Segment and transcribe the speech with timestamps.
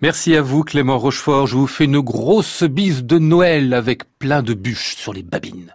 [0.00, 4.40] Merci à vous Clément Rochefort, je vous fais une grosse bise de Noël avec plein
[4.40, 5.74] de bûches sur les babines.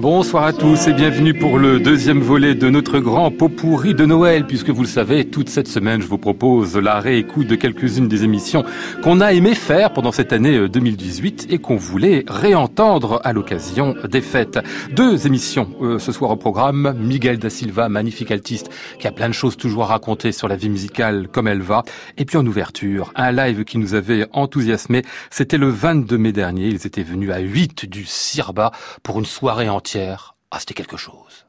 [0.00, 4.06] Bonsoir à tous et bienvenue pour le deuxième volet de notre grand pot pourri de
[4.06, 8.08] Noël, puisque vous le savez, toute cette semaine, je vous propose la réécoute de quelques-unes
[8.08, 8.64] des émissions
[9.02, 14.22] qu'on a aimé faire pendant cette année 2018 et qu'on voulait réentendre à l'occasion des
[14.22, 14.58] fêtes.
[14.92, 16.94] Deux émissions euh, ce soir au programme.
[16.98, 20.56] Miguel da Silva, magnifique altiste, qui a plein de choses toujours à raconter sur la
[20.56, 21.82] vie musicale comme elle va.
[22.16, 25.02] Et puis en ouverture, un live qui nous avait enthousiasmé.
[25.28, 26.68] C'était le 22 mai dernier.
[26.68, 28.72] Ils étaient venus à 8 du Sirba
[29.02, 31.46] pour une soirée entière ah, c'était quelque chose.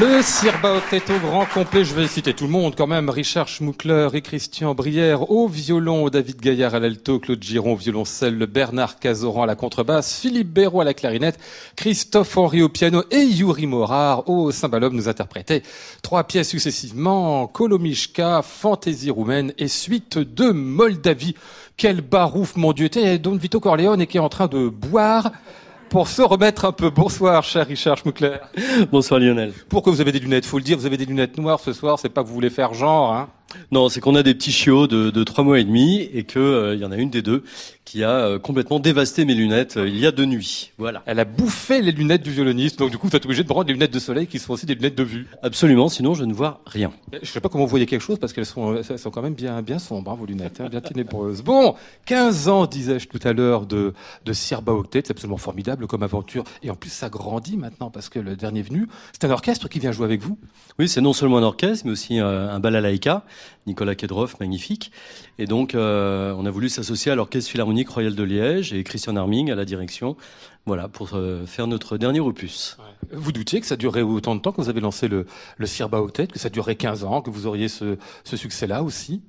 [0.00, 3.08] Le Sirba au grand complet, je vais citer tout le monde quand même.
[3.08, 8.36] Richard Schmuckler et Christian Brière au violon, David Gaillard à l'alto, Claude Giron au violoncelle,
[8.46, 11.38] Bernard Cazoran à la contrebasse, Philippe Béraud à la clarinette,
[11.76, 15.62] Christophe Henry au piano et Yuri Morar au cymbalum nous interprétaient
[16.02, 21.36] trois pièces successivement, Kolomishka, Fantaisie roumaine et Suite de Moldavie.
[21.78, 22.94] Quel barouf, mon Dieu!
[22.98, 25.30] Et Don Vito Corleone qui est en train de boire
[25.88, 26.90] pour se remettre un peu.
[26.90, 28.38] Bonsoir, cher Richard Schmuckler.
[28.90, 29.52] Bonsoir Lionel.
[29.68, 31.98] Pourquoi vous avez des lunettes Faut le dire, vous avez des lunettes noires ce soir.
[31.98, 33.28] C'est pas que vous voulez faire genre, hein
[33.70, 36.38] Non, c'est qu'on a des petits chiots de, de trois mois et demi et que
[36.38, 37.44] euh, il y en a une des deux
[37.84, 40.72] qui a euh, complètement dévasté mes lunettes euh, il y a deux nuits.
[40.76, 41.02] Voilà.
[41.06, 43.64] Elle a bouffé les lunettes du violoniste, donc du coup vous êtes obligé de prendre
[43.64, 45.28] des lunettes de soleil qui sont aussi des lunettes de vue.
[45.42, 46.92] Absolument, sinon je ne vois rien.
[47.22, 49.34] Je sais pas comment vous voyez quelque chose parce qu'elles sont, elles sont quand même
[49.34, 51.42] bien, bien sombres, hein, vos lunettes, hein, bien ténébreuses.
[51.42, 51.76] Bon,
[52.06, 56.42] 15 ans, disais-je tout à l'heure, de, de Sirba Octet, c'est absolument formidable comme aventure.
[56.64, 59.78] Et en plus, ça grandit maintenant parce que le dernier venu, c'est un orchestre qui
[59.78, 60.38] vient jouer avec vous.
[60.80, 63.24] Oui, c'est non seulement un orchestre, mais aussi euh, un balalaïka,
[63.66, 64.92] Nicolas Kedroff, magnifique.
[65.38, 69.16] Et donc, euh, on a voulu s'associer à l'Orchestre Philharmonique Royal de Liège et Christian
[69.16, 70.16] Arming à la direction,
[70.66, 72.76] voilà, pour euh, faire notre dernier opus.
[73.12, 75.26] Vous doutiez que ça durerait autant de temps que vous avez lancé le,
[75.56, 79.22] le Sirba que ça durerait 15 ans, que vous auriez ce, ce succès-là aussi?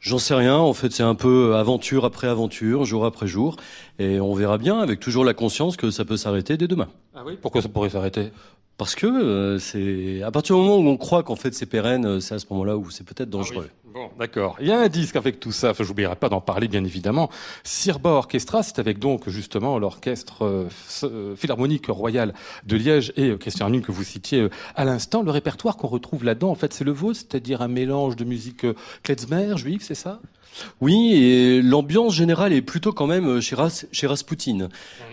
[0.00, 0.56] J'en sais rien.
[0.56, 3.56] En fait, c'est un peu aventure après aventure, jour après jour.
[3.98, 6.88] Et on verra bien, avec toujours la conscience que ça peut s'arrêter dès demain.
[7.14, 7.36] Ah oui?
[7.40, 8.30] Pourquoi ça pourrait s'arrêter?
[8.78, 12.06] Parce que euh, c'est à partir du moment où on croit qu'en fait c'est pérenne,
[12.06, 13.68] euh, c'est à ce moment-là où c'est peut-être dangereux.
[13.94, 14.56] Bon, d'accord.
[14.60, 15.70] Il y a un disque avec tout ça.
[15.70, 17.30] Enfin, j'oublierai pas d'en parler, bien évidemment.
[17.64, 20.68] Sirba Orchestra, c'est avec donc justement l'orchestre
[21.02, 22.34] euh, philharmonique royal
[22.66, 25.22] de Liège et euh, Christian Arming que vous citiez euh, à l'instant.
[25.22, 28.66] Le répertoire qu'on retrouve là-dedans, en fait, c'est le vôtre, c'est-à-dire un mélange de musique
[29.02, 30.20] klezmer, juive, c'est ça?
[30.80, 34.68] Oui, et l'ambiance générale est plutôt quand même chez, Ras, chez Rasputin.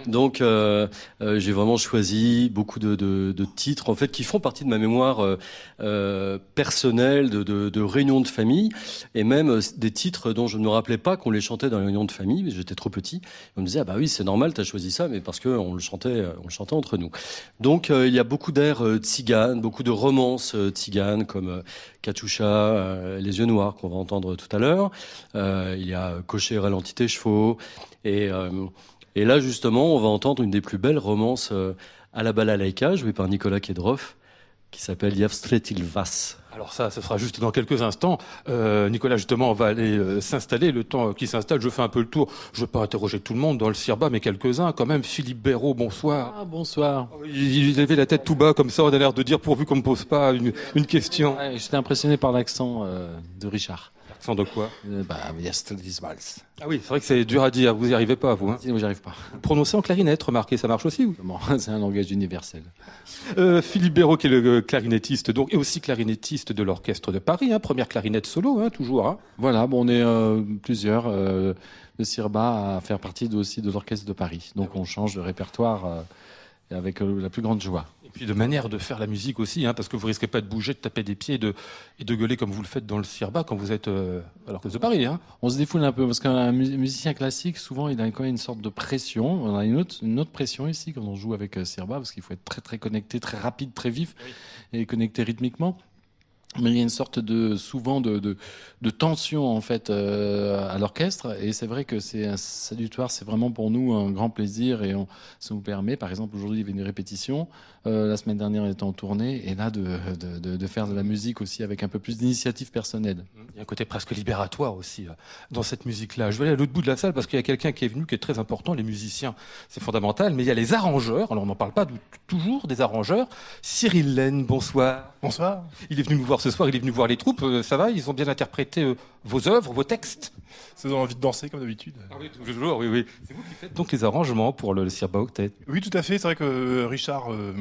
[0.07, 0.87] Donc, euh,
[1.21, 4.69] euh, j'ai vraiment choisi beaucoup de, de, de titres, en fait, qui font partie de
[4.69, 5.37] ma mémoire
[5.81, 8.69] euh, personnelle, de, de, de réunions de famille,
[9.13, 11.79] et même euh, des titres dont je ne me rappelais pas qu'on les chantait dans
[11.79, 13.21] les réunions de famille, mais j'étais trop petit.
[13.57, 15.73] On me disait, ah bah oui, c'est normal, t'as choisi ça, mais parce que on
[15.73, 17.11] le chantait, euh, on le chantait entre nous.
[17.59, 21.63] Donc, euh, il y a beaucoup d'airs tziganes, beaucoup de romances tziganes, comme
[22.01, 24.91] Katusha, Les yeux noirs, qu'on va entendre tout à l'heure.
[25.33, 27.57] Il y a Cocher ralenti tes chevaux.
[28.03, 28.29] Et,
[29.15, 31.51] là, justement, on va entendre une des plus belles romances
[32.13, 34.15] à la balalaïka, jouée par Nicolas Kedroff,
[34.71, 36.37] qui s'appelle Yavstretil Vas.
[36.55, 38.17] Alors ça, ce sera juste dans quelques instants.
[38.47, 40.71] Euh, Nicolas, justement, on va aller euh, s'installer.
[40.71, 42.29] Le temps qu'il s'installe, je fais un peu le tour.
[42.53, 45.03] Je ne veux pas interroger tout le monde dans le Sirba, mais quelques-uns quand même.
[45.03, 46.33] Philippe Béraud, bonsoir.
[46.39, 47.09] Ah, bonsoir.
[47.25, 49.65] Il, il avait la tête tout bas comme ça, on a l'air de dire pourvu
[49.65, 51.35] qu'on ne me pose pas une, une question.
[51.37, 53.91] Ouais, J'étais impressionné par l'accent euh, de Richard.
[54.33, 55.17] De quoi Euh, bah.
[56.61, 57.75] Ah oui, c'est vrai que c'est dur à dire.
[57.75, 58.49] Vous n'y arrivez pas, vous.
[58.49, 59.13] Hein Sinon, j'y arrive pas.
[59.41, 61.05] Prononcer en clarinette, remarquez, ça marche aussi.
[61.05, 61.15] ou
[61.59, 62.63] C'est un langage universel.
[63.37, 67.19] Euh, Philippe Béraud, qui est le euh, clarinettiste, donc, et aussi clarinettiste de l'Orchestre de
[67.19, 69.07] Paris, hein, première clarinette solo, hein, toujours.
[69.07, 69.19] Hein.
[69.37, 74.13] Voilà, bon, on est euh, plusieurs de Sirba à faire partie aussi de l'Orchestre de
[74.13, 74.51] Paris.
[74.55, 76.03] Donc, on change de répertoire
[76.71, 77.85] avec la plus grande joie.
[78.15, 80.47] Puis de manière de faire la musique aussi, hein, parce que vous risquez pas de
[80.47, 81.53] bouger, de taper des pieds et de,
[81.99, 84.53] et de gueuler comme vous le faites dans le Sirba quand vous êtes euh, à
[84.53, 85.05] l'Orchestre de Paris.
[85.05, 85.19] Hein.
[85.41, 88.31] On se défoule un peu parce qu'un mu- musicien classique, souvent, il a quand même
[88.31, 89.43] une sorte de pression.
[89.43, 92.13] On a une autre, une autre pression ici quand on joue avec euh, Sirba parce
[92.13, 94.15] qu'il faut être très très connecté, très rapide, très vif
[94.71, 95.77] et connecté rythmiquement.
[96.61, 98.37] Mais il y a une sorte de souvent de, de,
[98.81, 103.25] de tension en fait euh, à l'orchestre et c'est vrai que c'est un salutoire, c'est
[103.25, 105.05] vraiment pour nous un grand plaisir et on,
[105.39, 107.47] ça nous permet, par exemple aujourd'hui il y avait une répétition,
[107.87, 109.83] euh, la semaine dernière on était en tournée et là de,
[110.17, 113.25] de, de, de faire de la musique aussi avec un peu plus d'initiative personnelle.
[113.53, 115.11] Il y a un côté presque libératoire aussi euh,
[115.51, 116.31] dans cette musique-là.
[116.31, 117.83] Je vais aller à l'autre bout de la salle parce qu'il y a quelqu'un qui
[117.83, 119.35] est venu qui est très important, les musiciens,
[119.67, 121.85] c'est fondamental, mais il y a les arrangeurs, alors on n'en parle pas
[122.27, 123.27] toujours des arrangeurs.
[123.61, 125.11] Cyril Laine, bonsoir.
[125.21, 125.63] Bonsoir.
[125.89, 127.75] Il est venu nous voir ce soir, il est venu voir les troupes, euh, ça
[127.75, 130.31] va, ils ont bien interprété euh, vos œuvres, vos textes
[130.75, 131.95] Ça donne envie de danser comme d'habitude.
[132.11, 133.05] Ah oui, toujours, oui, oui.
[133.27, 135.51] C'est vous qui faites donc les arrangements pour le, le Sirba Octet.
[135.67, 136.19] Oui, tout à fait.
[136.19, 137.55] C'est vrai que euh, Richard euh,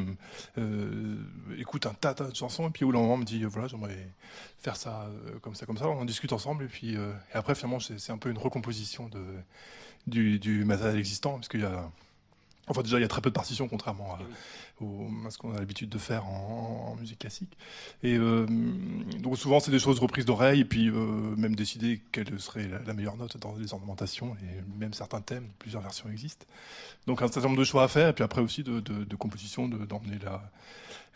[0.59, 1.17] euh,
[1.59, 4.11] écoute un tas, tas de chansons et puis au moment me dit voilà j'aimerais
[4.59, 5.09] faire ça
[5.41, 5.89] comme ça comme ça.
[5.89, 8.39] On en discute ensemble et puis euh, et après finalement c'est c'est un peu une
[8.39, 9.25] recomposition de
[10.07, 11.91] du, du matériel existant parce qu'il y a
[12.69, 14.19] enfin déjà il y a très peu de partitions contrairement à,
[14.83, 17.57] au- à ce qu'on a l'habitude de faire en, en musique classique.
[18.03, 18.47] Et euh,
[19.21, 20.95] donc souvent c'est des choses reprises d'oreille et puis euh,
[21.37, 25.47] même décider quelle serait la, la meilleure note dans les ornementations et même certains thèmes,
[25.59, 26.47] plusieurs versions existent.
[27.07, 29.17] Donc un certain nombre de choix à faire et puis après aussi de, de, de
[29.17, 30.43] composition, de- d'emmener la,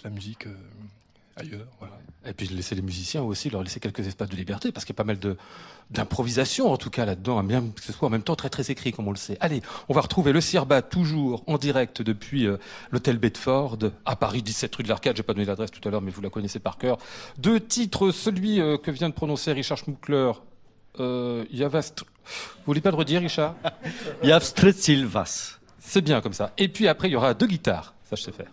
[0.05, 0.55] la musique euh,
[1.39, 1.67] ailleurs.
[1.79, 1.99] Voilà.
[2.27, 4.97] Et puis laisser les musiciens aussi leur laisser quelques espaces de liberté, parce qu'il y
[4.97, 5.37] a pas mal de
[5.91, 8.93] d'improvisation en tout cas là-dedans, bien que ce soit en même temps très très écrit
[8.93, 9.39] comme on le sait.
[9.41, 12.59] Allez, on va retrouver le Sirba toujours en direct depuis euh,
[12.91, 15.17] l'hôtel Bedford à Paris, 17 rue de l'Arcade.
[15.17, 16.99] J'ai pas donné l'adresse tout à l'heure, mais vous la connaissez par cœur.
[17.39, 20.33] Deux titres, celui euh, que vient de prononcer Richard Schmuckler.
[21.01, 22.01] Euh, Yavast...
[22.01, 23.55] Vous voulez pas le redire, Richard?
[24.73, 25.59] Silvas.
[25.79, 26.53] C'est bien comme ça.
[26.59, 27.95] Et puis après, il y aura deux guitares.
[28.05, 28.53] Ça, je sais faire.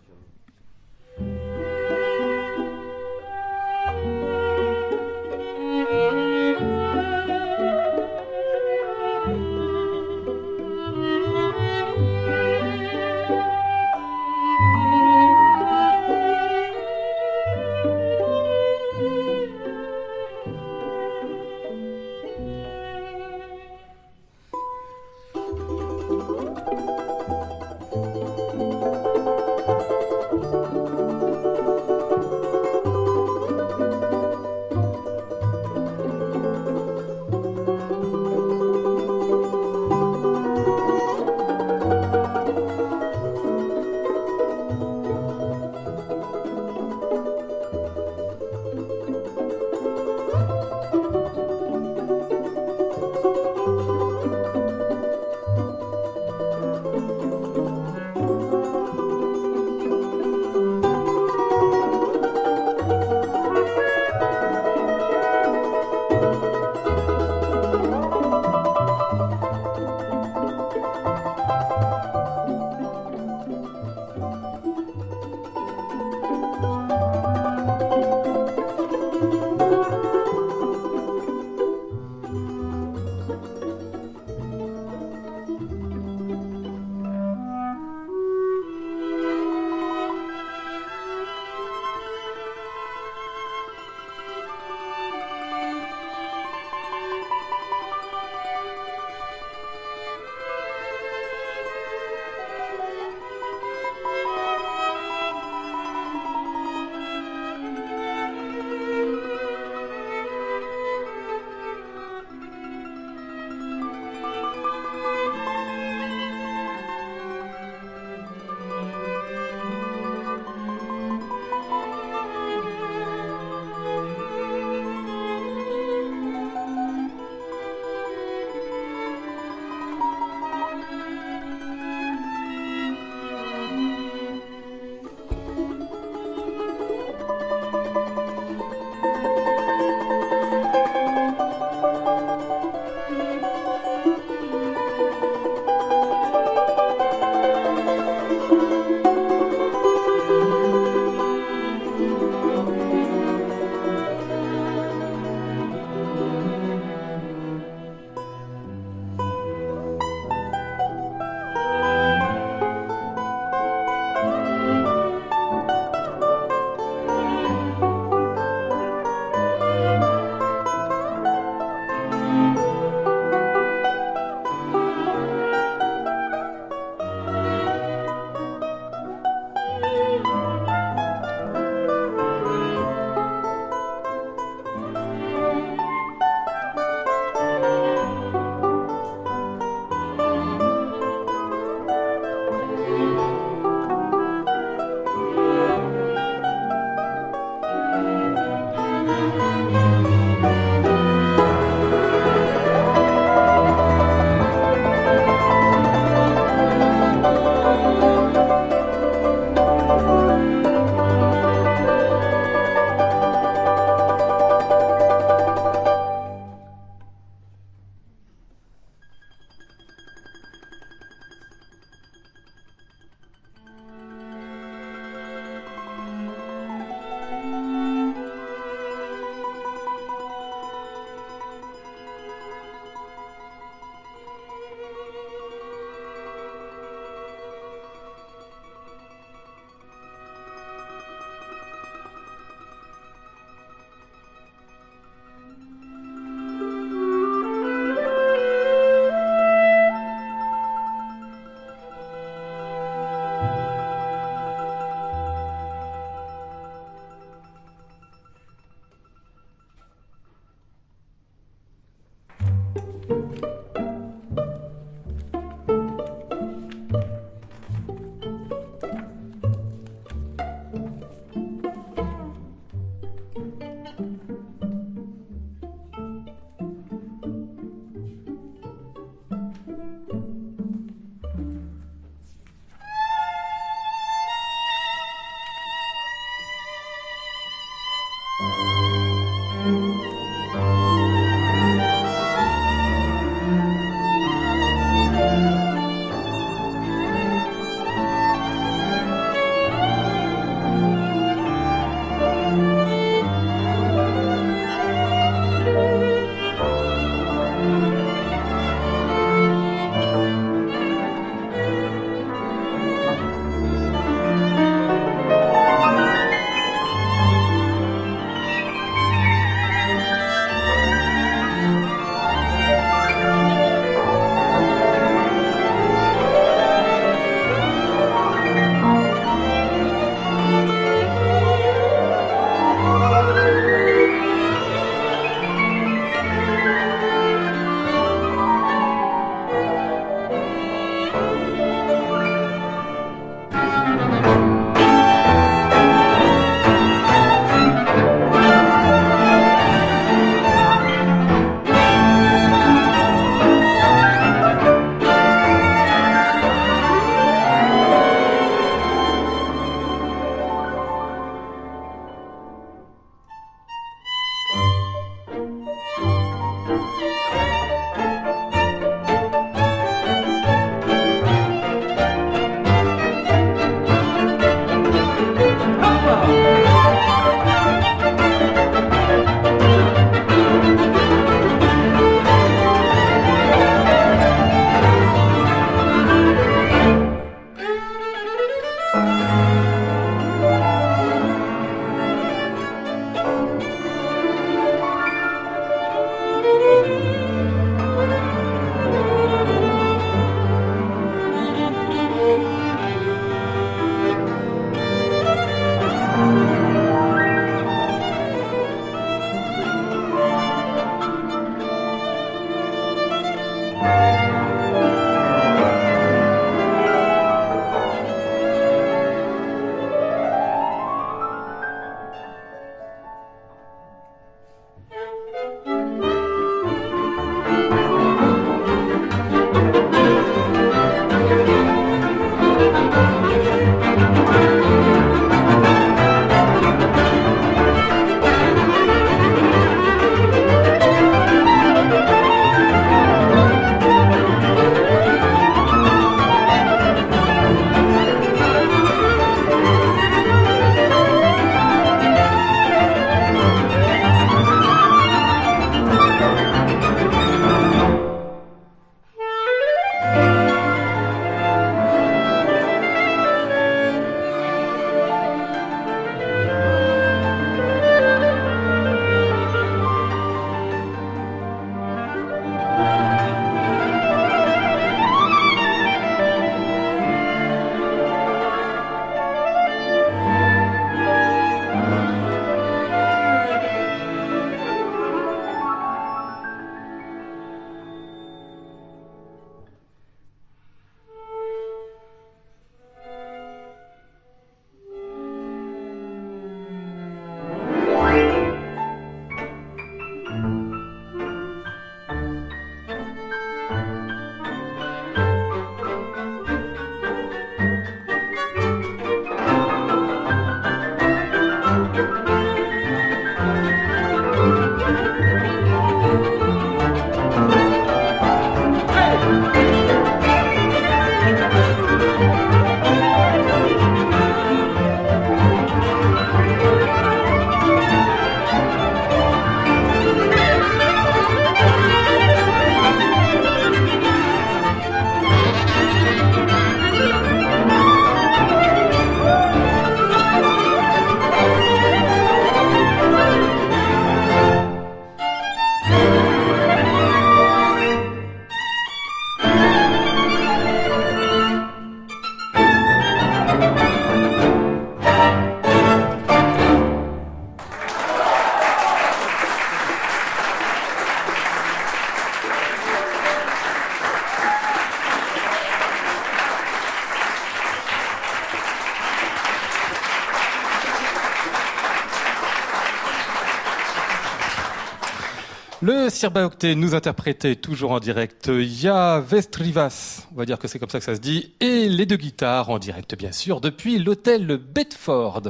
[576.06, 580.78] Le Sirba Octet nous interprétait toujours en direct Ya Vestrivas, on va dire que c'est
[580.78, 583.98] comme ça que ça se dit, et les deux guitares en direct bien sûr depuis
[583.98, 585.50] l'hôtel Bedford.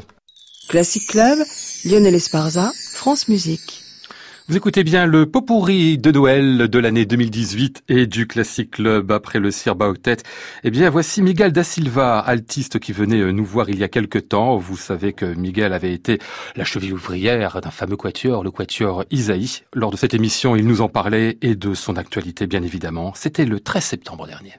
[0.69, 1.39] Classic Club,
[1.83, 3.84] Lionel Esparza, France Musique.
[4.47, 9.11] Vous écoutez bien le pot pourri de Noël de l'année 2018 et du Classic Club
[9.11, 10.17] après le Sirba Octet.
[10.63, 13.87] Eh bien, voici Miguel da Silva, altiste qui venait euh, nous voir il y a
[13.87, 14.55] quelque temps.
[14.57, 16.19] Vous savez que Miguel avait été
[16.55, 19.63] la cheville ouvrière d'un fameux quatuor, le quatuor Isaïe.
[19.73, 23.13] Lors de cette émission, il nous en parlait et de son actualité, bien évidemment.
[23.15, 24.53] C'était le 13 septembre dernier.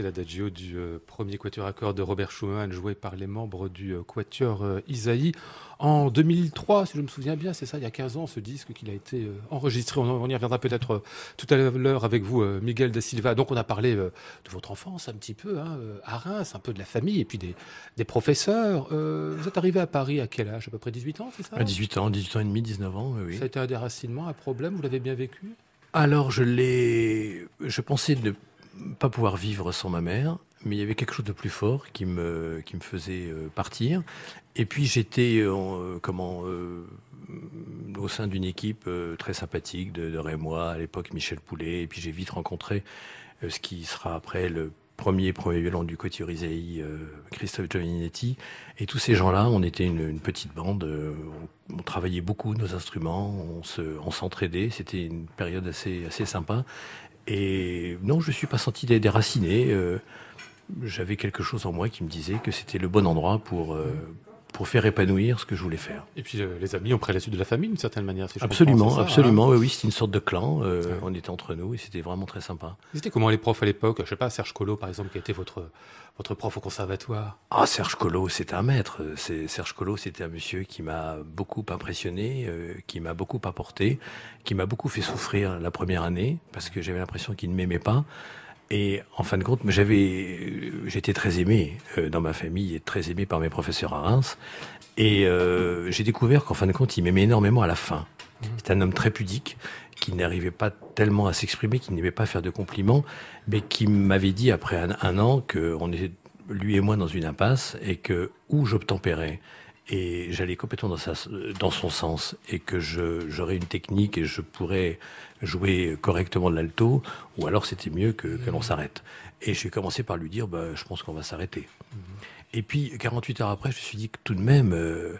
[0.00, 3.68] C'était l'adagio du euh, premier quatuor à cordes de Robert Schumann, joué par les membres
[3.68, 5.32] du euh, quatuor euh, Isaïe.
[5.78, 8.40] En 2003, si je me souviens bien, c'est ça, il y a 15 ans, ce
[8.40, 10.00] disque qu'il a été enregistré.
[10.00, 11.02] On, y reviendra peut-être
[11.36, 13.34] tout à l'heure avec vous, Miguel da Silva.
[13.34, 14.12] Donc on a parlé de
[14.50, 17.38] votre enfance un petit peu, hein, à Reims, un peu de la famille et puis
[17.38, 17.54] des,
[17.96, 18.88] des professeurs.
[18.92, 20.68] Euh, vous êtes arrivé à Paris à quel âge?
[20.68, 21.56] À peu près 18 ans, c'est ça?
[21.56, 23.38] À 18 ans, 18 ans et demi, 19 ans, oui.
[23.38, 24.74] Ça a été un déracinement, un problème?
[24.74, 25.54] Vous l'avez bien vécu?
[25.92, 27.46] Alors, je l'ai.
[27.60, 28.32] Je pensais ne
[28.98, 31.90] pas pouvoir vivre sans ma mère, mais il y avait quelque chose de plus fort
[31.92, 34.02] qui me, qui me faisait euh, partir.
[34.56, 36.42] Et puis, j'étais euh, euh, comment,
[37.98, 38.88] au sein d'une équipe
[39.18, 41.82] très sympathique de, de Rémois, à l'époque Michel Poulet.
[41.82, 42.82] Et puis, j'ai vite rencontré
[43.48, 46.98] ce qui sera après le premier premier violon du euh,
[47.30, 48.36] Christophe Giovanninetti.
[48.78, 50.86] Et tous ces gens-là, on était une, petite bande.
[51.72, 54.68] on, travaillait beaucoup nos instruments, on se, s'entraidait.
[54.68, 56.66] C'était une période assez, assez sympa.
[57.26, 59.66] Et non, je ne suis pas senti dé- déraciné.
[59.70, 59.98] euh,
[60.82, 63.92] J'avais quelque chose en moi qui me disait que c'était le bon endroit pour, euh,
[64.52, 66.04] pour faire épanouir ce que je voulais faire.
[66.16, 68.28] Et puis euh, les amis ont pris la suite de la famille d'une certaine manière.
[68.28, 69.48] Si je comprends, Absolument, c'est ça, hein absolument.
[69.48, 70.60] Oui, oui, c'était une sorte de clan.
[70.62, 70.98] euh, Ouais.
[71.02, 72.76] On était entre nous et c'était vraiment très sympa.
[72.94, 74.00] C'était comment les profs à l'époque?
[74.04, 75.70] Je sais pas, Serge Collot par exemple, qui été votre,
[76.16, 77.38] votre prof au conservatoire.
[77.50, 79.02] Ah, Serge Collot, c'était un maître.
[79.16, 83.98] C'est Serge Collot, c'était un monsieur qui m'a beaucoup impressionné, euh, qui m'a beaucoup apporté,
[84.44, 87.78] qui m'a beaucoup fait souffrir la première année parce que j'avais l'impression qu'il ne m'aimait
[87.78, 88.04] pas.
[88.70, 92.80] Et en fin de compte, j'avais, euh, j'étais très aimé euh, dans ma famille et
[92.80, 94.38] très aimé par mes professeurs à Reims.
[94.96, 98.06] Et euh, j'ai découvert qu'en fin de compte, il m'aimait énormément à la fin.
[98.58, 99.56] C'est un homme très pudique
[99.96, 103.04] qui n'arrivait pas tellement à s'exprimer, qui n'aimait pas faire de compliments,
[103.48, 106.12] mais qui m'avait dit après un, un an qu'on était
[106.48, 109.40] lui et moi dans une impasse et que où j'obtempérais
[109.90, 111.12] et j'allais complètement dans, sa,
[111.58, 114.98] dans son sens et que je, j'aurais une technique et je pourrais
[115.42, 117.02] jouer correctement de l'alto
[117.36, 119.02] ou alors c'était mieux que, que l'on s'arrête.
[119.42, 121.66] Et j'ai commencé par lui dire, bah, je pense qu'on va s'arrêter.
[122.52, 125.14] Et puis, 48 heures après, je me suis dit que tout de même, euh,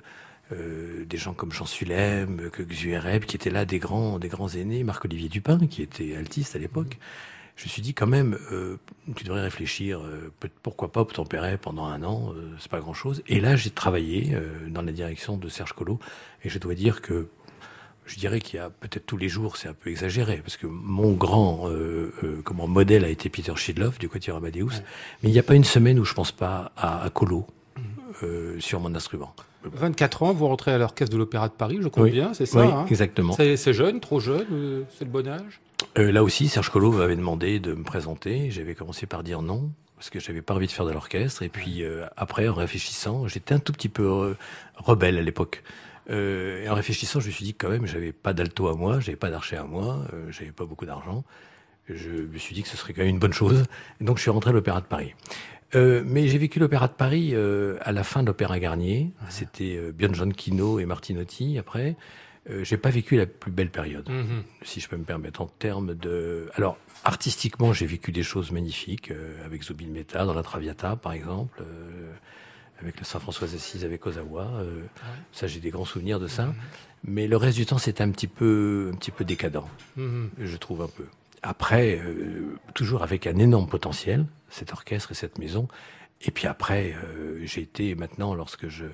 [0.53, 4.49] euh, des gens comme Jean Sulem, que Xuereb, qui étaient là, des grands, des grands
[4.49, 6.99] aînés, Marc-Olivier Dupin, qui était altiste à l'époque,
[7.61, 8.79] je me suis dit quand même, euh,
[9.17, 10.33] tu devrais réfléchir, euh,
[10.63, 13.23] pourquoi pas obtempérer pendant un an, euh, c'est pas grand-chose.
[13.29, 15.99] Et là, j'ai travaillé euh, dans la direction de Serge Collot,
[16.43, 17.29] et je dois dire que
[18.07, 20.67] je dirais qu'il y a peut-être tous les jours, c'est un peu exagéré, parce que
[20.67, 24.81] mon grand euh, euh, comment modèle a été Peter Schidloff du Quatuor Amadeus,
[25.23, 27.47] mais il n'y a pas une semaine où je pense pas à, à Collot
[28.23, 29.35] euh, sur mon instrument.
[29.65, 32.13] 24 ans, vous rentrez à l'orchestre de l'Opéra de Paris, je compte Oui.
[32.13, 32.87] bien, c'est ça oui, hein?
[32.89, 33.35] exactement.
[33.35, 35.61] C'est c'est jeune, trop jeune, euh, c'est le bon âge?
[35.99, 38.51] Euh, là aussi, Serge Collot m'avait demandé de me présenter.
[38.51, 39.71] J'avais commencé par dire non
[40.01, 41.43] parce que j'avais pas envie de faire de l'orchestre.
[41.43, 44.35] Et puis euh, après, en réfléchissant, j'étais un tout petit peu euh,
[44.77, 45.63] rebelle à l'époque.
[46.09, 48.75] Euh, et en réfléchissant, je me suis dit que quand même, j'avais pas d'alto à
[48.75, 51.23] moi, j'avais pas d'archer à moi, euh, j'avais pas beaucoup d'argent.
[51.87, 53.65] Je me suis dit que ce serait quand même une bonne chose.
[54.01, 55.15] Et donc, je suis rentré à l'Opéra de Paris.
[55.75, 59.11] Mais j'ai vécu l'Opéra de Paris à la fin de l'Opéra Garnier.
[59.29, 61.97] C'était Björn Kino et Martinotti après.
[62.49, 64.45] Euh, j'ai pas vécu la plus belle période Mhm.
[64.63, 66.49] si je peux me permettre, en termes de...
[66.55, 71.13] Alors, artistiquement, j'ai vécu des choses magnifiques, euh, avec Zubin Mehta, dans la Traviata, par
[71.13, 72.13] exemple, euh,
[72.81, 74.63] avec le Saint-François d'Assise, avec Ozawa.
[75.33, 76.55] Ça, j'ai des grands souvenirs de ça.
[77.05, 79.67] Mais le reste du temps, c'était un petit peu, un petit peu décadent,
[79.97, 80.31] Mhm.
[80.39, 81.05] je trouve un peu.
[81.43, 82.01] Après,
[82.75, 85.69] toujours avec un énorme potentiel, cet orchestre et cette maison.
[86.23, 86.95] Et puis après,
[87.45, 88.85] j'ai été maintenant, lorsque je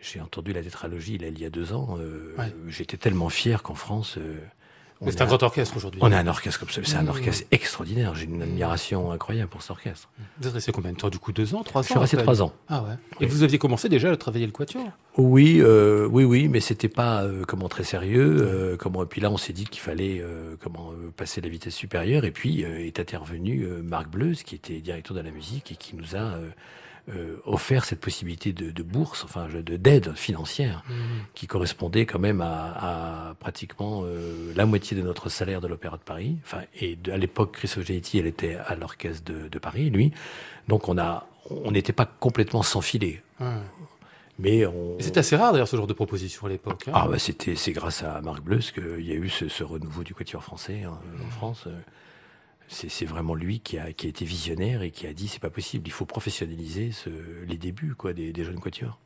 [0.00, 2.52] j'ai entendu la tétralogie là, il y a deux ans, euh, Ouais.
[2.68, 4.36] j'étais tellement fier qu'en France, euh,
[5.06, 6.00] C'est un grand orchestre aujourd'hui.
[6.02, 6.80] on a un orchestre comme ça.
[6.84, 7.08] C'est un Mmh.
[7.08, 8.16] orchestre extraordinaire.
[8.16, 10.08] J'ai une admiration incroyable pour cet orchestre.
[10.40, 12.16] Vous êtes resté combien de temps Du coup, deux ans, trois ans Je suis resté
[12.16, 12.52] trois ans.
[12.68, 12.94] Ah ouais.
[13.20, 14.82] Et vous aviez commencé déjà à travailler le quatuor?
[15.16, 18.38] Oui, euh, oui, oui, mais c'était pas euh, comment très sérieux.
[18.40, 20.20] euh, comment et puis là, on s'est dit qu'il fallait
[20.60, 22.24] comment passer la vitesse supérieure.
[22.24, 26.16] Et puis est intervenu Marc Bleuze, qui était directeur de la musique et qui nous
[26.16, 26.34] a
[27.44, 30.82] offert cette possibilité de, de bourse, enfin de d'aide financière,
[31.34, 35.96] qui correspondait quand même à, à pratiquement euh, la moitié de notre salaire de l'Opéra
[35.96, 36.36] de Paris.
[36.44, 40.12] Enfin, et de- à l'époque, Christophe Giletti, elle était à l'orchestre de, de Paris, lui.
[40.68, 43.22] Donc on a, on n'était pas complètement sans filet,
[44.38, 44.96] mais on.
[45.00, 46.84] C'est assez rare d'ailleurs ce genre de proposition à l'époque.
[46.88, 46.92] hein.
[46.94, 50.04] Ah bah c'était c'est grâce à Marc Bleuze qu'il y a eu ce, ce renouveau
[50.04, 51.66] du quatuor français hein, en France.
[52.68, 55.92] C'est vraiment lui qui a, été visionnaire et qui a dit c'est pas possible, il
[55.92, 56.90] faut professionnaliser
[57.46, 59.00] les débuts quoi des, des jeunes quatuors.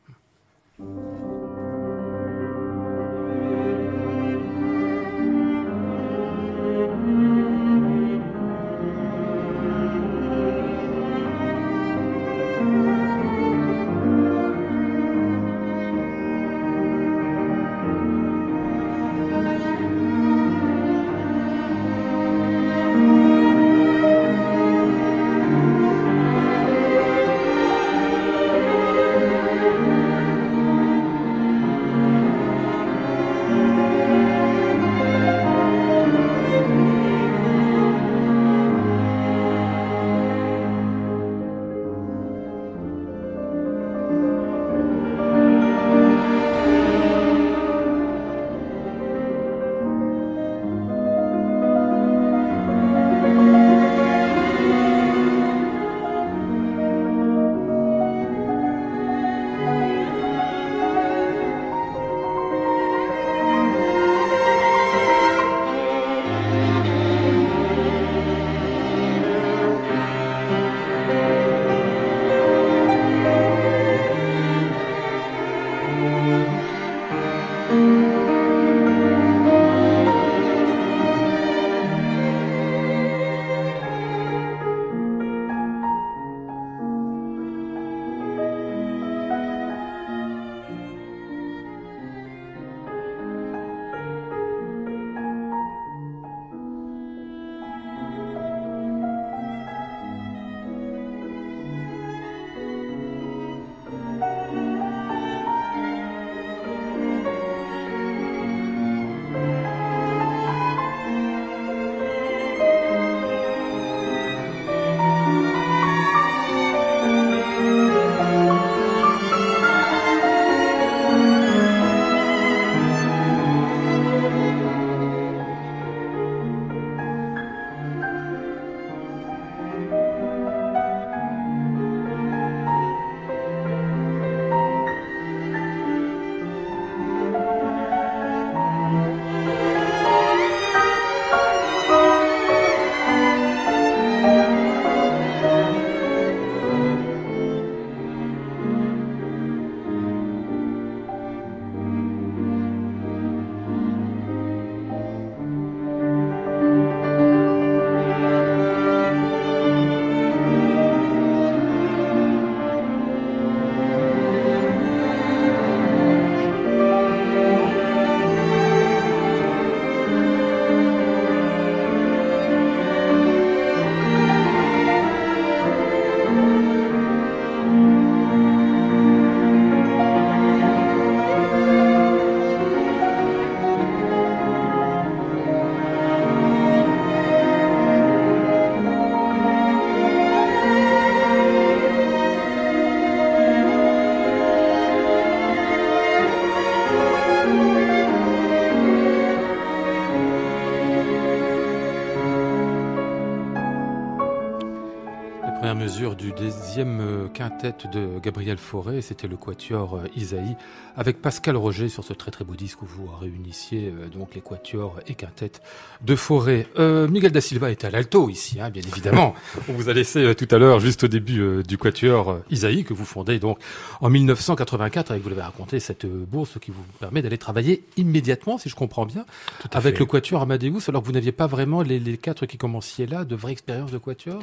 [207.63, 210.55] Euh, de Gabriel Fauré, c'était le quatuor euh, Isaïe,
[210.95, 214.41] avec Pascal Roger sur ce très très beau disque où vous réunissiez euh, donc les
[214.41, 215.61] quatuors et quintettes
[216.01, 216.67] de Fauré.
[216.77, 219.33] Miguel da Silva était à l'alto ici, hein, bien évidemment.
[219.69, 223.05] On vous a laissé tout à l'heure, juste au début du quatuor Isaïe, que vous
[223.05, 223.59] fondez donc
[224.01, 228.69] en 1984, avec, vous l'avez raconté, cette bourse qui vous permet d'aller travailler immédiatement, si
[228.69, 229.25] je comprends bien,
[229.71, 233.05] avec le quatuor Amadeus, alors que vous n'aviez pas vraiment les, les quatre qui commenciez
[233.05, 234.41] là, de vraie expérience de quatuor?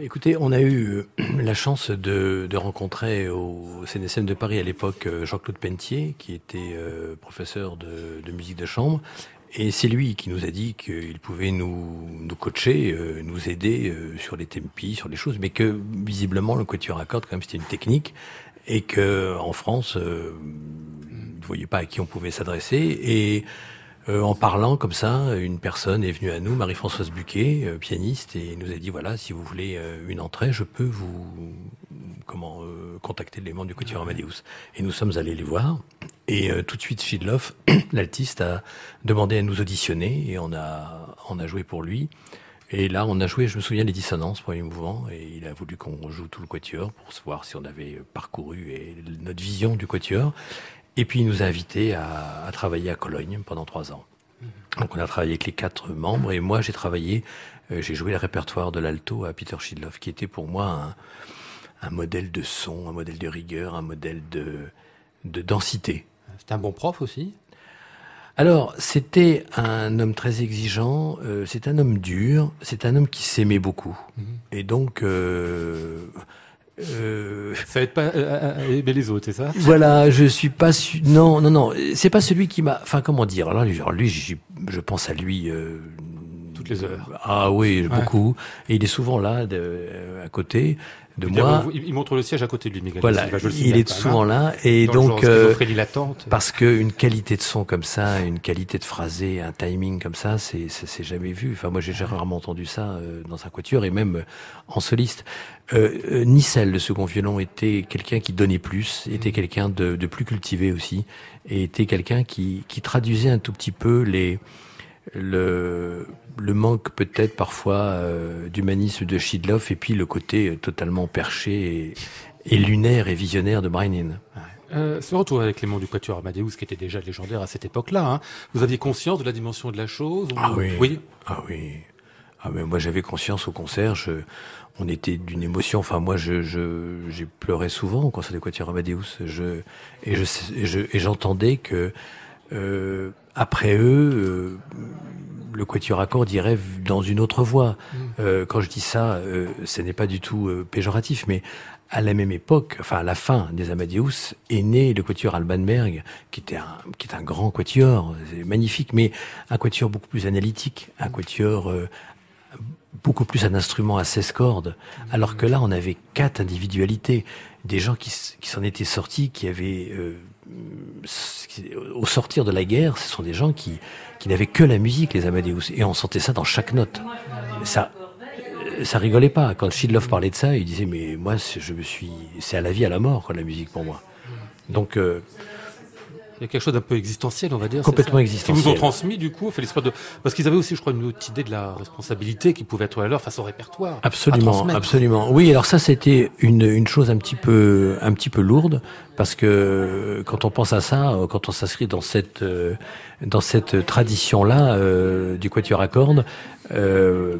[0.00, 1.04] Écoutez, on a eu
[1.38, 6.34] la chance de, de, rencontrer au CNSM de Paris à l'époque euh, Jean-Claude Pentier, qui
[6.34, 9.00] était euh, professeur de, de, musique de chambre.
[9.54, 13.92] Et c'est lui qui nous a dit qu'il pouvait nous, nous coacher, euh, nous aider
[14.18, 17.42] sur les tempi, sur les choses, mais que visiblement le quatuor à cordes, quand même,
[17.42, 18.12] c'était une technique,
[18.66, 20.32] et que en France, euh,
[21.10, 22.76] ne voyait pas à qui on pouvait s'adresser.
[22.76, 23.44] Et
[24.08, 28.36] euh, en parlant comme ça, une personne est venue à nous, Marie-Françoise Buquet, euh, pianiste,
[28.36, 31.26] et nous a dit voilà, si vous voulez euh, une entrée, je peux vous
[32.26, 32.62] comment
[33.02, 34.42] contacter les membres du Quatuor Amadeus.
[34.74, 35.78] Et nous sommes allés les voir.
[36.26, 37.54] Et tout de suite, Shidloff,
[37.92, 38.64] l'altiste, a
[39.04, 42.08] demandé à nous auditionner et on a on a joué pour lui.
[42.72, 45.52] Et là, on a joué, je me souviens, les dissonances, premier mouvement, et il a
[45.52, 49.76] voulu qu'on joue tout le quatuor pour savoir si on avait parcouru et notre vision
[49.76, 50.32] du quatuor.
[50.96, 54.04] Et puis il nous a invités à, à travailler à Cologne pendant trois ans.
[54.78, 57.24] Donc on a travaillé avec les quatre membres et moi j'ai travaillé,
[57.70, 60.66] euh, j'ai joué le répertoire de l'alto à Peter Schidloff qui était pour moi
[61.82, 64.66] un, un, modèle de son, un modèle de rigueur, un modèle de,
[65.24, 66.06] de densité.
[66.38, 67.32] C'était un bon prof aussi?
[68.38, 73.22] Alors, c'était un homme très exigeant, euh, c'est un homme dur, c'est un homme qui
[73.22, 73.98] s'aimait beaucoup.
[74.18, 74.24] Mhm.
[74.52, 76.08] Et donc, euh,
[76.78, 77.54] euh...
[77.66, 79.50] Ça être pas euh, euh, aimer les autres, c'est ça?
[79.56, 81.00] Voilà, je suis pas su...
[81.04, 83.48] non non non, c'est pas celui qui m'a enfin comment dire.
[83.48, 85.78] Alors lui, je pense à lui euh...
[86.54, 87.20] toutes les heures.
[87.22, 88.36] Ah oui, beaucoup
[88.68, 90.76] et il est souvent là de, euh, à côté
[91.18, 91.64] de moi.
[91.72, 93.00] Il montre le siège à côté de lui, Miguel.
[93.00, 93.26] Voilà,
[93.58, 95.54] il est souvent là et donc euh,
[96.28, 100.14] parce que une qualité de son comme ça, une qualité de phrasé, un timing comme
[100.14, 101.52] ça, c'est c'est jamais vu.
[101.54, 104.24] Enfin moi j'ai rarement entendu ça euh, dans un quatuor et même euh,
[104.68, 105.24] en soliste.
[105.72, 110.24] Euh, Nicelle, le second violon, était quelqu'un qui donnait plus, était quelqu'un de, de, plus
[110.24, 111.04] cultivé aussi,
[111.48, 114.38] et était quelqu'un qui, qui traduisait un tout petit peu les
[115.14, 116.06] le,
[116.38, 121.94] le manque peut-être parfois euh, d'humanisme de Shidloff et puis le côté euh, totalement perché
[122.44, 124.18] et, et, lunaire et visionnaire de Brian
[124.74, 127.64] Euh, ce retour avec les membres du Quatuor Amadeus, qui était déjà légendaire à cette
[127.64, 128.20] époque-là, hein,
[128.52, 130.72] vous aviez conscience de la dimension de la chose Ah oui.
[130.80, 131.00] oui.
[131.26, 131.74] Ah oui.
[132.42, 133.94] Ah mais moi j'avais conscience au concert.
[133.94, 134.12] Je,
[134.78, 135.80] on était d'une émotion.
[135.80, 139.18] Enfin moi je, je j'ai pleuré souvent au concert du Quatuor Amadeus.
[139.24, 139.60] Je
[140.04, 141.92] et je et j'entendais que
[142.52, 144.58] euh, après eux, euh,
[145.52, 147.76] le quatuor à cordes irait dans une autre voie.
[147.92, 147.96] Mm.
[148.20, 149.20] Euh, quand je dis ça,
[149.64, 151.42] ce n'est pas du tout péjoratif, mais
[151.90, 156.02] à la même époque, enfin à la fin des Amadeus, est né le quatuor Albanberg,
[156.30, 158.14] qui était un, qui est un grand quatuor,
[158.44, 159.12] magnifique, mais
[159.50, 161.88] un quatuor beaucoup plus analytique, un quatuor euh,
[163.06, 165.14] beaucoup plus un instrument à 16 cordes, mm.
[165.14, 167.24] alors que là on avait quatre individualités,
[167.64, 169.92] des gens qui, qui s'en étaient sortis, qui avaient
[171.94, 173.78] au sortir de la guerre, ce sont des gens qui,
[174.18, 177.00] qui n'avaient que la musique, les Amadeus, et on sentait ça dans chaque note.
[177.64, 177.90] Ça,
[178.82, 179.54] ça rigolait pas.
[179.54, 182.72] Quand Schidloff parlait de ça, il disait mais moi je me suis, c'est à la
[182.72, 184.02] vie à la mort quoi, la musique pour moi.
[184.68, 185.20] Donc euh,
[186.38, 187.82] il y a quelque chose d'un peu existentiel, on va dire.
[187.82, 188.56] Complètement existentiel.
[188.56, 190.92] Qui vous ont transmis, du coup, fait l'espoir de, parce qu'ils avaient aussi, je crois,
[190.92, 193.98] une autre idée de la responsabilité qui pouvait être à leur face au répertoire.
[194.02, 195.30] Absolument, absolument.
[195.30, 198.82] Oui, alors ça, c'était une, une chose un petit peu, un petit peu lourde,
[199.16, 202.74] parce que quand on pense à ça, quand on s'inscrit dans cette, euh,
[203.24, 206.24] dans cette tradition-là euh, du quatuor à cordes,
[206.72, 207.36] euh,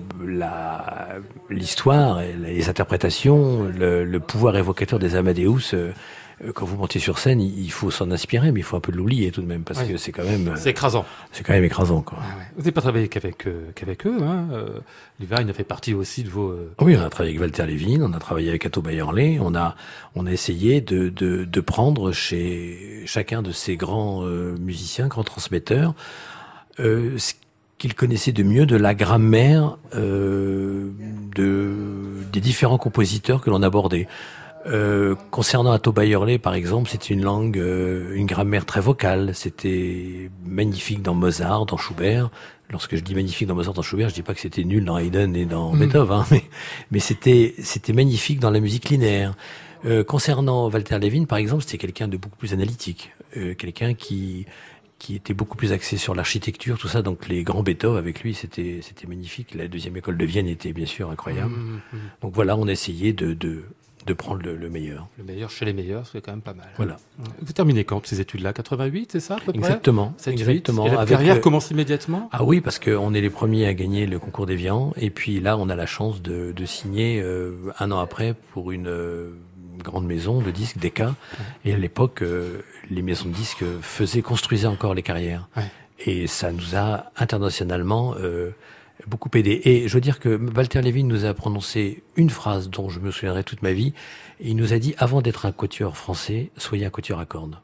[1.51, 5.75] l'histoire, les interprétations, le, le, pouvoir évocateur des Amadeus.
[5.75, 5.93] Euh, euh,
[6.55, 9.31] quand vous montez sur scène, il faut s'en inspirer, mais il faut un peu l'oublier
[9.31, 10.53] tout de même, parce que c'est quand même...
[10.57, 11.07] C'est écrasant.
[11.33, 12.19] C'est quand même écrasant, quoi.
[12.21, 14.81] Ah Vous n'avez pas travaillé qu'avec euh, qu'avec eux, hein euh,
[15.19, 16.51] il a fait partie aussi de vos...
[16.51, 19.55] Euh, oui, on a travaillé avec Walter Levin, on a travaillé avec Atto Bayerley, on
[19.55, 19.77] a,
[20.15, 25.95] on a essayé de, de, de prendre chez chacun de ces grands musiciens, grands transmetteurs,
[26.79, 27.33] ce
[27.79, 30.93] qu'ils connaissaient de mieux de la grammaire de,
[32.31, 34.07] des différents compositeurs que l'on abordait.
[34.67, 39.35] Euh, concernant Atto Bayerley, par exemple, c'était une langue, euh, une grammaire très vocale.
[39.35, 42.31] C'était magnifique dans Mozart, dans Schubert.
[42.71, 44.99] Lorsque je dis magnifique dans Mozart, dans Schubert, je dis pas que c'était nul dans
[44.99, 45.79] Haydn et dans mm.
[45.79, 46.43] Beethoven, hein, mais,
[46.91, 49.35] mais c'était c'était magnifique dans la musique linéaire.
[49.85, 54.47] Euh, concernant Walter Levin, par exemple, c'était quelqu'un de beaucoup plus analytique, euh, quelqu'un qui
[54.99, 57.03] qui était beaucoup plus axé sur l'architecture, tout ça.
[57.03, 59.55] Donc les grands Beethoven avec lui, c'était c'était magnifique.
[59.55, 61.55] La deuxième école de Vienne était bien sûr incroyable.
[61.55, 63.63] Mm, mm, donc voilà, on essayait de, de
[64.07, 65.09] de prendre le, le meilleur.
[65.19, 66.67] Le meilleur chez les meilleurs, c'est quand même pas mal.
[66.77, 66.97] Voilà.
[67.43, 68.53] Vous terminez quand ces études-là?
[68.53, 69.57] 88, c'est ça à peu près?
[69.59, 70.15] Exactement.
[70.17, 70.87] 7, 8, exactement.
[70.87, 72.29] Et la carrière le- commence immédiatement?
[72.33, 74.93] Ah oui, parce qu'on est les premiers à gagner le concours d'Evian.
[74.97, 78.71] Et puis là, on a la chance de, de signer euh, un an après pour
[78.71, 79.31] une euh,
[79.83, 81.15] grande maison de disques, Decca.
[81.65, 85.49] Et à l'époque, euh, les maisons de disques faisaient, construisaient encore les carrières.
[85.57, 85.65] Ouais.
[85.99, 88.51] Et ça nous a internationalement euh,
[89.07, 89.61] beaucoup aidé.
[89.65, 93.11] Et je veux dire que Walter Levin nous a prononcé une phrase dont je me
[93.11, 93.93] souviendrai toute ma vie.
[94.41, 97.59] Il nous a dit, avant d'être un quatuor français, soyez un quatuor à cordes.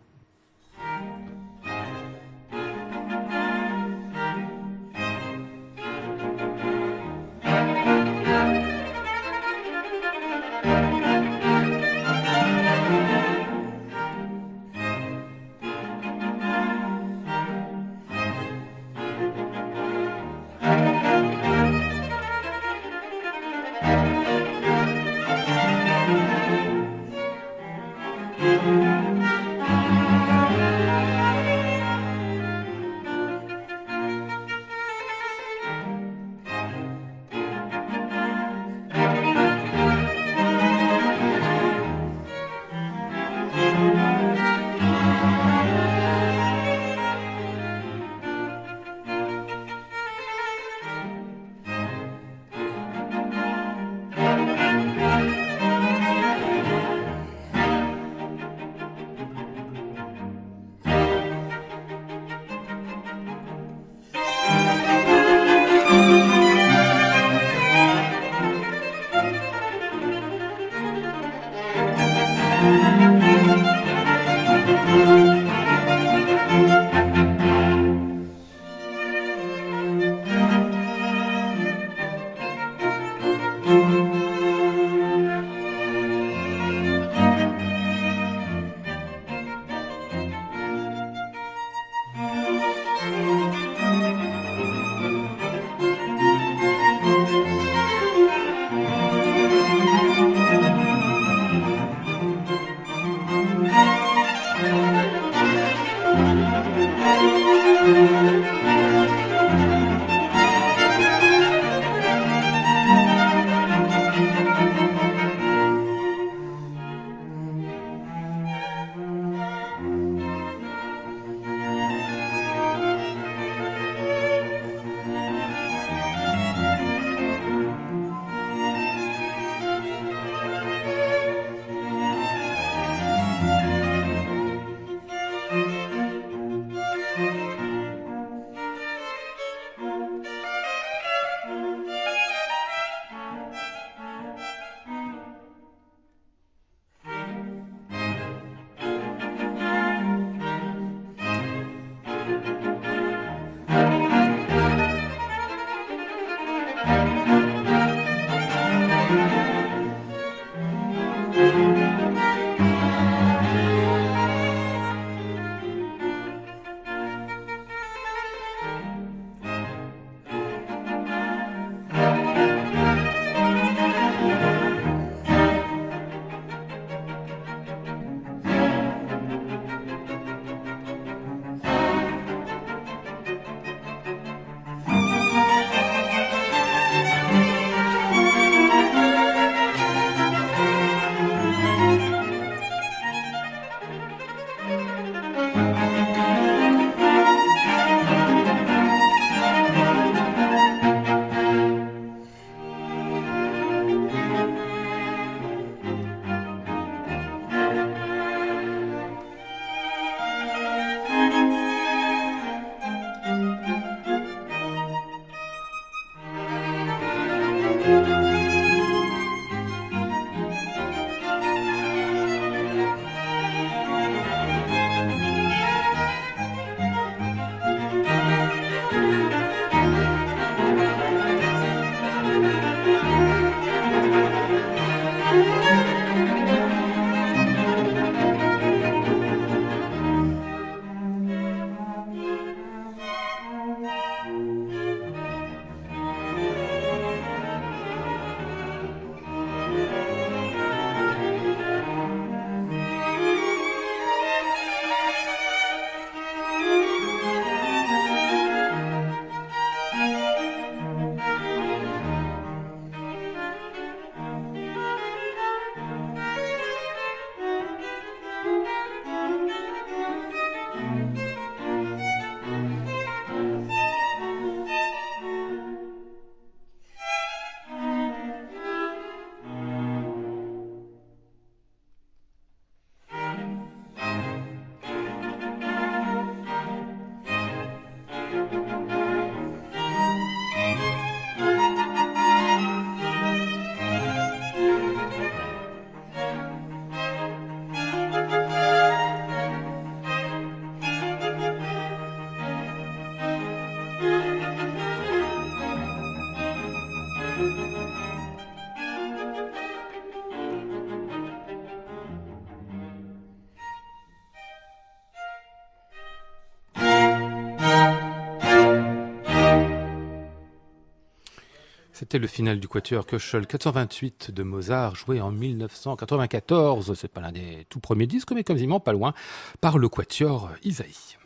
[322.13, 326.93] C'était le final du Quatuor Köchel 428 de Mozart, joué en 1994.
[326.95, 329.15] C'est pas l'un des tout premiers disques, mais quasiment pas loin,
[329.63, 331.17] par le Quatuor Isaïe.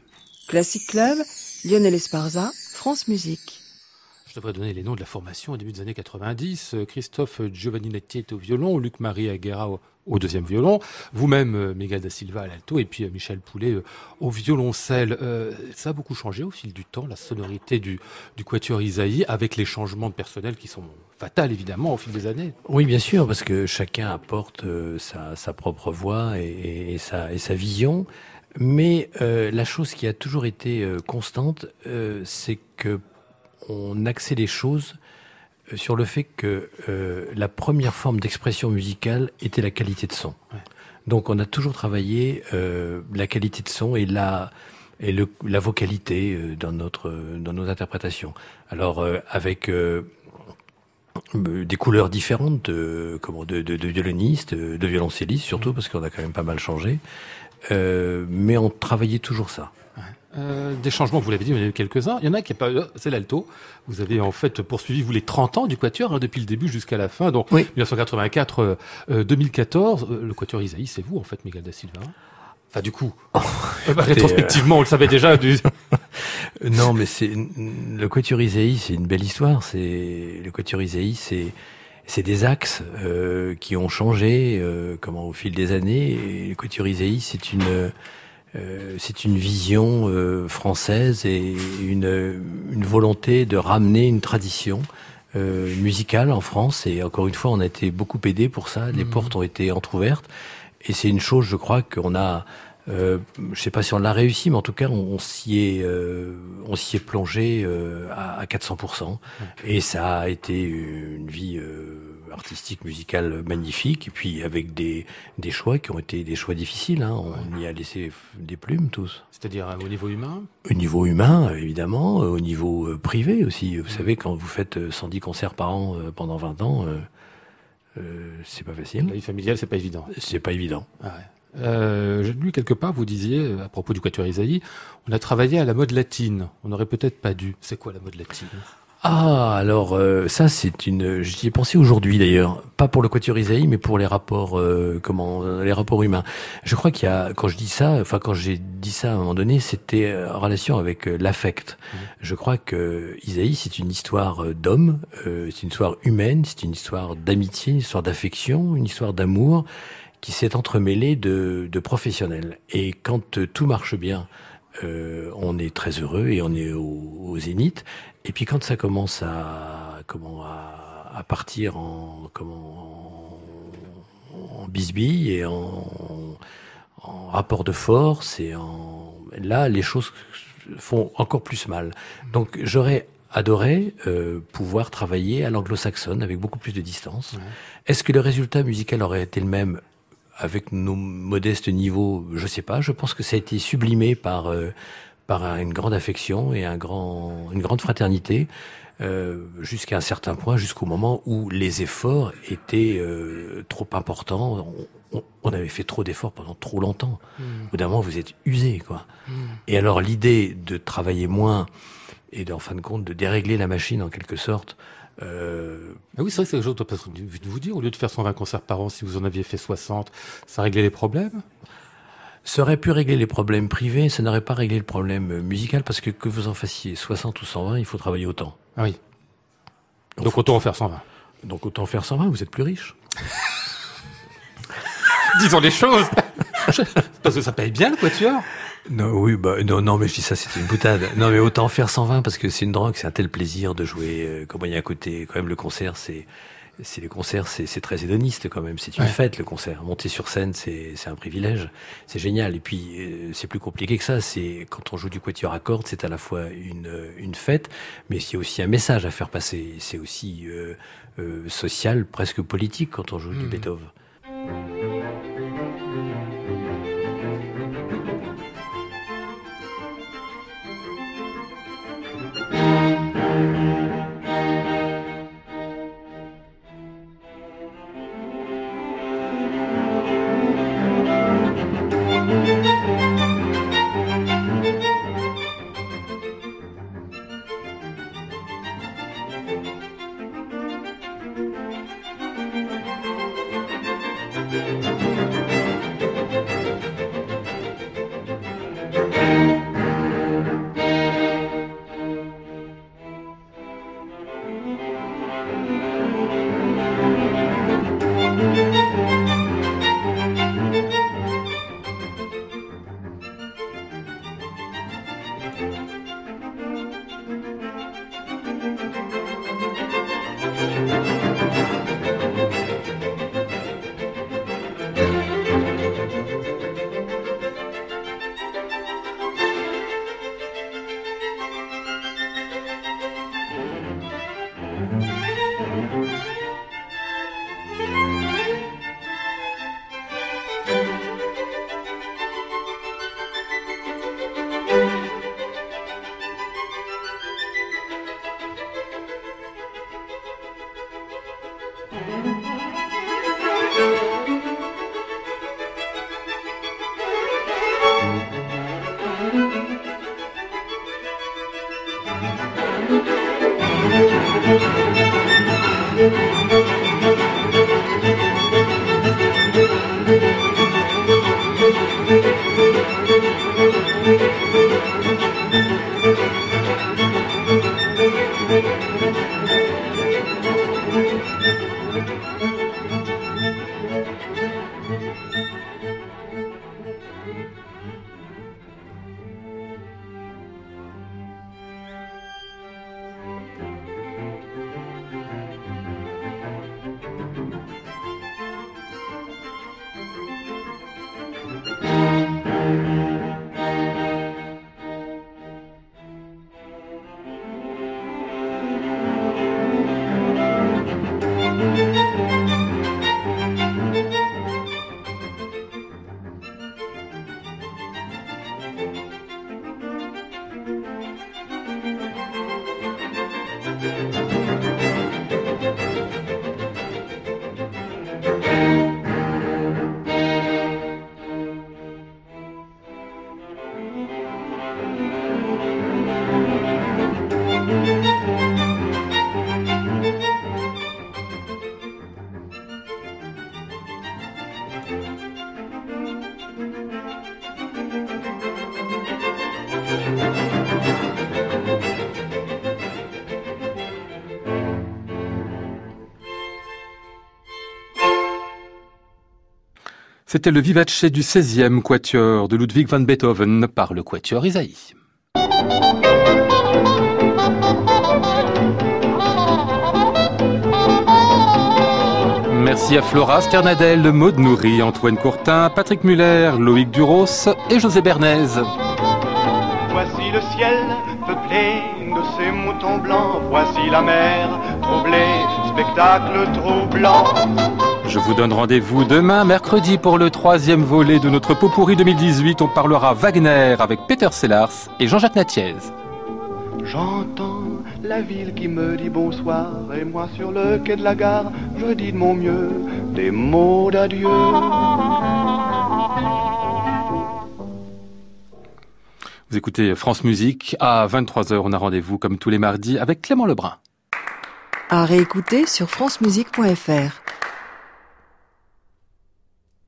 [0.46, 1.18] Classic Club,
[1.64, 3.65] Lionel Esparza, France Musique.
[4.36, 6.76] Devrais donner les noms de la formation au début des années 90.
[6.88, 9.70] Christophe Giovanninetti est au violon, Luc-Marie Aguera
[10.06, 10.78] au, deuxième violon,
[11.14, 13.82] vous-même euh, Miguel da Silva à l'alto et puis euh, Michel Poulet euh,
[14.20, 15.16] au violoncelle.
[15.22, 17.98] Euh, ça a beaucoup changé au fil du temps, la sonorité du,
[18.36, 20.84] du quatuor Isaïe, avec les changements de personnel qui sont
[21.18, 22.52] fatals évidemment au fil des années.
[22.68, 27.32] Oui, bien sûr, parce que chacun apporte euh, sa, sa, propre voix et, et, sa,
[27.32, 28.04] et, sa, vision.
[28.58, 31.66] Mais euh, la chose qui a toujours été constante,
[32.24, 33.00] c'est que
[33.68, 34.94] on axait les choses
[35.74, 40.34] sur le fait que euh, la première forme d'expression musicale était la qualité de son.
[40.52, 40.60] Ouais.
[41.06, 44.50] Donc on a toujours travaillé euh, la qualité de son et la
[45.00, 48.34] et le, la vocalité euh, dans notre dans nos interprétations.
[48.70, 50.02] Alors euh, avec euh,
[51.34, 56.10] des couleurs différentes de comment de, de, de violonistes, de violoncellistes surtout parce qu'on a
[56.10, 56.98] quand même pas mal changé.
[57.70, 59.72] mais on travaillait toujours ça.
[60.38, 62.18] Euh, des changements, vous l'avez dit, il y en a eu quelques-uns.
[62.22, 63.46] Il y en a qui est pas, c'est l'alto.
[63.88, 66.68] Vous avez en fait poursuivi vous les 30 ans du quatuor hein, depuis le début
[66.68, 67.30] jusqu'à la fin.
[67.30, 67.62] Donc oui.
[67.76, 68.76] 1984,
[69.10, 72.00] euh, 2014, euh, le quatuor Isaïe, c'est vous en fait, Miguel da Silva.
[72.70, 73.40] Enfin, du coup, oh,
[73.94, 75.36] bah, rétrospectivement, on le savait déjà.
[75.36, 75.56] Du...
[76.64, 79.62] non, mais c'est le quatuor Isaïe, c'est une belle histoire.
[79.62, 81.52] C'est le quatuor Isaïe, c'est
[82.06, 86.12] c'est des axes euh, qui ont changé euh, comment au fil des années.
[86.12, 87.88] Et le quatuor Isaïe, c'est une euh,
[88.98, 92.42] c'est une vision euh, française et une,
[92.72, 94.82] une, volonté de ramener une tradition
[95.34, 96.86] euh, musicale en France.
[96.86, 98.90] Et encore une fois, on a été beaucoup aidé pour ça.
[98.92, 99.10] Les mmh.
[99.10, 100.26] portes ont été entrouvertes.
[100.86, 102.44] Et c'est une chose, je crois, qu'on a
[102.88, 103.18] euh,
[103.52, 105.82] je sais pas si on l'a réussi, mais en tout cas, on, on s'y est,
[105.82, 106.36] euh,
[106.66, 109.08] on s'y est plongé euh, à, à 400%.
[109.08, 109.18] Ouais.
[109.64, 111.60] Et ça a été une vie
[112.36, 114.08] artistique, musicale magnifique.
[114.08, 115.06] Et puis avec des,
[115.38, 117.02] des choix qui ont été des choix difficiles.
[117.02, 117.22] Hein.
[117.52, 119.24] On y a laissé des plumes tous.
[119.30, 120.42] C'est-à-dire au niveau humain?
[120.70, 122.16] Au niveau humain, évidemment.
[122.16, 123.76] Au niveau privé aussi.
[123.78, 126.86] Vous savez, quand vous faites 110 concerts par an pendant 20 ans.
[127.98, 129.06] Euh, c'est pas facile.
[129.06, 130.06] La vie familiale, c'est pas évident.
[130.18, 130.86] C'est pas évident.
[131.02, 131.62] Ah ouais.
[131.62, 134.60] Euh, J'ai lu quelque part, vous disiez, à propos du Quatuor Isaïe,
[135.08, 136.48] on a travaillé à la mode latine.
[136.64, 137.56] On n'aurait peut-être pas dû.
[137.60, 138.48] C'est quoi la mode latine?
[139.02, 141.22] Ah, alors euh, ça c'est une.
[141.22, 144.98] J'y ai pensé aujourd'hui d'ailleurs, pas pour le quatuor Isaïe, mais pour les rapports, euh,
[145.02, 146.24] comment, les rapports humains.
[146.64, 149.14] Je crois qu'il y a, quand je dis ça, enfin quand j'ai dit ça à
[149.14, 151.76] un moment donné, c'était en relation avec euh, l'affect.
[151.78, 151.96] Mmh.
[152.20, 156.72] Je crois que Isaïe c'est une histoire d'homme, euh, c'est une histoire humaine, c'est une
[156.72, 159.66] histoire d'amitié, une histoire d'affection, une histoire d'amour
[160.22, 162.58] qui s'est entremêlée de, de professionnels.
[162.70, 164.26] Et quand tout marche bien,
[164.84, 167.84] euh, on est très heureux et on est au, au, zénith.
[168.26, 173.40] Et puis quand ça commence à comment à, à partir en comment
[174.34, 176.36] en, en bisbille et en,
[177.02, 180.12] en, rapport de force et en là les choses
[180.78, 181.92] font encore plus mal.
[182.32, 187.34] Donc j'aurais adoré euh, pouvoir travailler à l'anglo-saxonne avec beaucoup plus de distance.
[187.34, 187.40] Ouais.
[187.86, 189.80] Est-ce que le résultat musical aurait été le même
[190.36, 192.80] avec nos modestes niveaux, je sais pas.
[192.80, 194.70] Je pense que ça a été sublimé par euh,
[195.26, 198.46] par une grande affection et un grand, une grande fraternité
[199.00, 204.72] euh, jusqu'à un certain point, jusqu'au moment où les efforts étaient euh, trop importants.
[205.12, 207.18] On, on, avait fait trop d'efforts pendant trop longtemps.
[207.38, 207.44] Mmh.
[207.72, 209.06] Au d'un moment, vous êtes usé, quoi.
[209.28, 209.32] Mmh.
[209.68, 211.66] Et alors l'idée de travailler moins
[212.32, 214.76] et en fin de compte de dérégler la machine en quelque sorte
[215.22, 215.94] euh...
[216.18, 217.76] Ah oui, c'est vrai que c'est quelque chose que de vous dire.
[217.76, 220.12] Au lieu de faire 120 concerts par an, si vous en aviez fait 60,
[220.46, 221.42] ça réglait les problèmes?
[222.46, 226.00] Ça aurait pu régler les problèmes privés, ça n'aurait pas réglé le problème musical, parce
[226.00, 228.56] que que vous en fassiez 60 ou 120, il faut travailler autant.
[228.76, 228.96] Ah oui.
[230.16, 231.02] Donc, Donc autant en faire 120.
[231.42, 232.94] Donc autant en faire 120, vous êtes plus riche.
[235.40, 236.06] Disons les choses
[237.22, 238.40] Parce que ça paye bien le quatuor
[238.88, 241.02] non, oui, bah, non, non, mais je dis ça, c'était une boutade.
[241.16, 243.84] Non, mais autant faire 120 parce que c'est une drogue, c'est un tel plaisir de
[243.84, 244.24] jouer.
[244.24, 246.28] Euh, comment il y a à côté, quand même, le concert, c'est,
[246.82, 248.78] c'est les concerts, c'est très hédoniste quand même.
[248.78, 249.10] C'est une ouais.
[249.10, 249.82] fête le concert.
[249.82, 251.70] Monter sur scène, c'est un privilège.
[252.06, 252.54] C'est génial.
[252.54, 254.20] Et puis euh, c'est plus compliqué que ça.
[254.20, 257.70] C'est quand on joue du quatuor à cordes, c'est à la fois une une fête,
[258.10, 259.74] mais a aussi un message à faire passer.
[259.78, 260.74] C'est aussi euh,
[261.18, 263.38] euh, social, presque politique quand on joue mmh.
[263.38, 263.88] du Beethoven.
[460.36, 464.76] C'était le vivace du 16e quatuor de Ludwig van Beethoven par le quatuor Isaïe.
[472.52, 478.60] Merci à Flora Sternadel, Maude Nourri, Antoine Courtin, Patrick Muller, Loïc Duros et José Bernays.
[479.90, 480.84] Voici le ciel
[481.26, 481.80] peuplé
[482.14, 483.40] de ces moutons blancs.
[483.48, 484.50] Voici la mer
[484.82, 485.40] troublée,
[485.72, 487.85] spectacle troublant.
[488.16, 492.62] Je vous donne rendez-vous demain, mercredi, pour le troisième volet de notre pot pourri 2018.
[492.62, 495.74] On parlera Wagner avec Peter Sellars et Jean-Jacques Natiez.
[496.82, 501.52] J'entends la ville qui me dit bonsoir et moi sur le quai de la gare,
[501.76, 502.70] je dis de mon mieux
[503.10, 504.28] des mots d'adieu.
[509.50, 510.74] Vous écoutez France Musique.
[510.80, 513.74] À 23h, on a rendez-vous comme tous les mardis avec Clément Lebrun.
[514.88, 517.26] À réécouter sur francemusique.fr.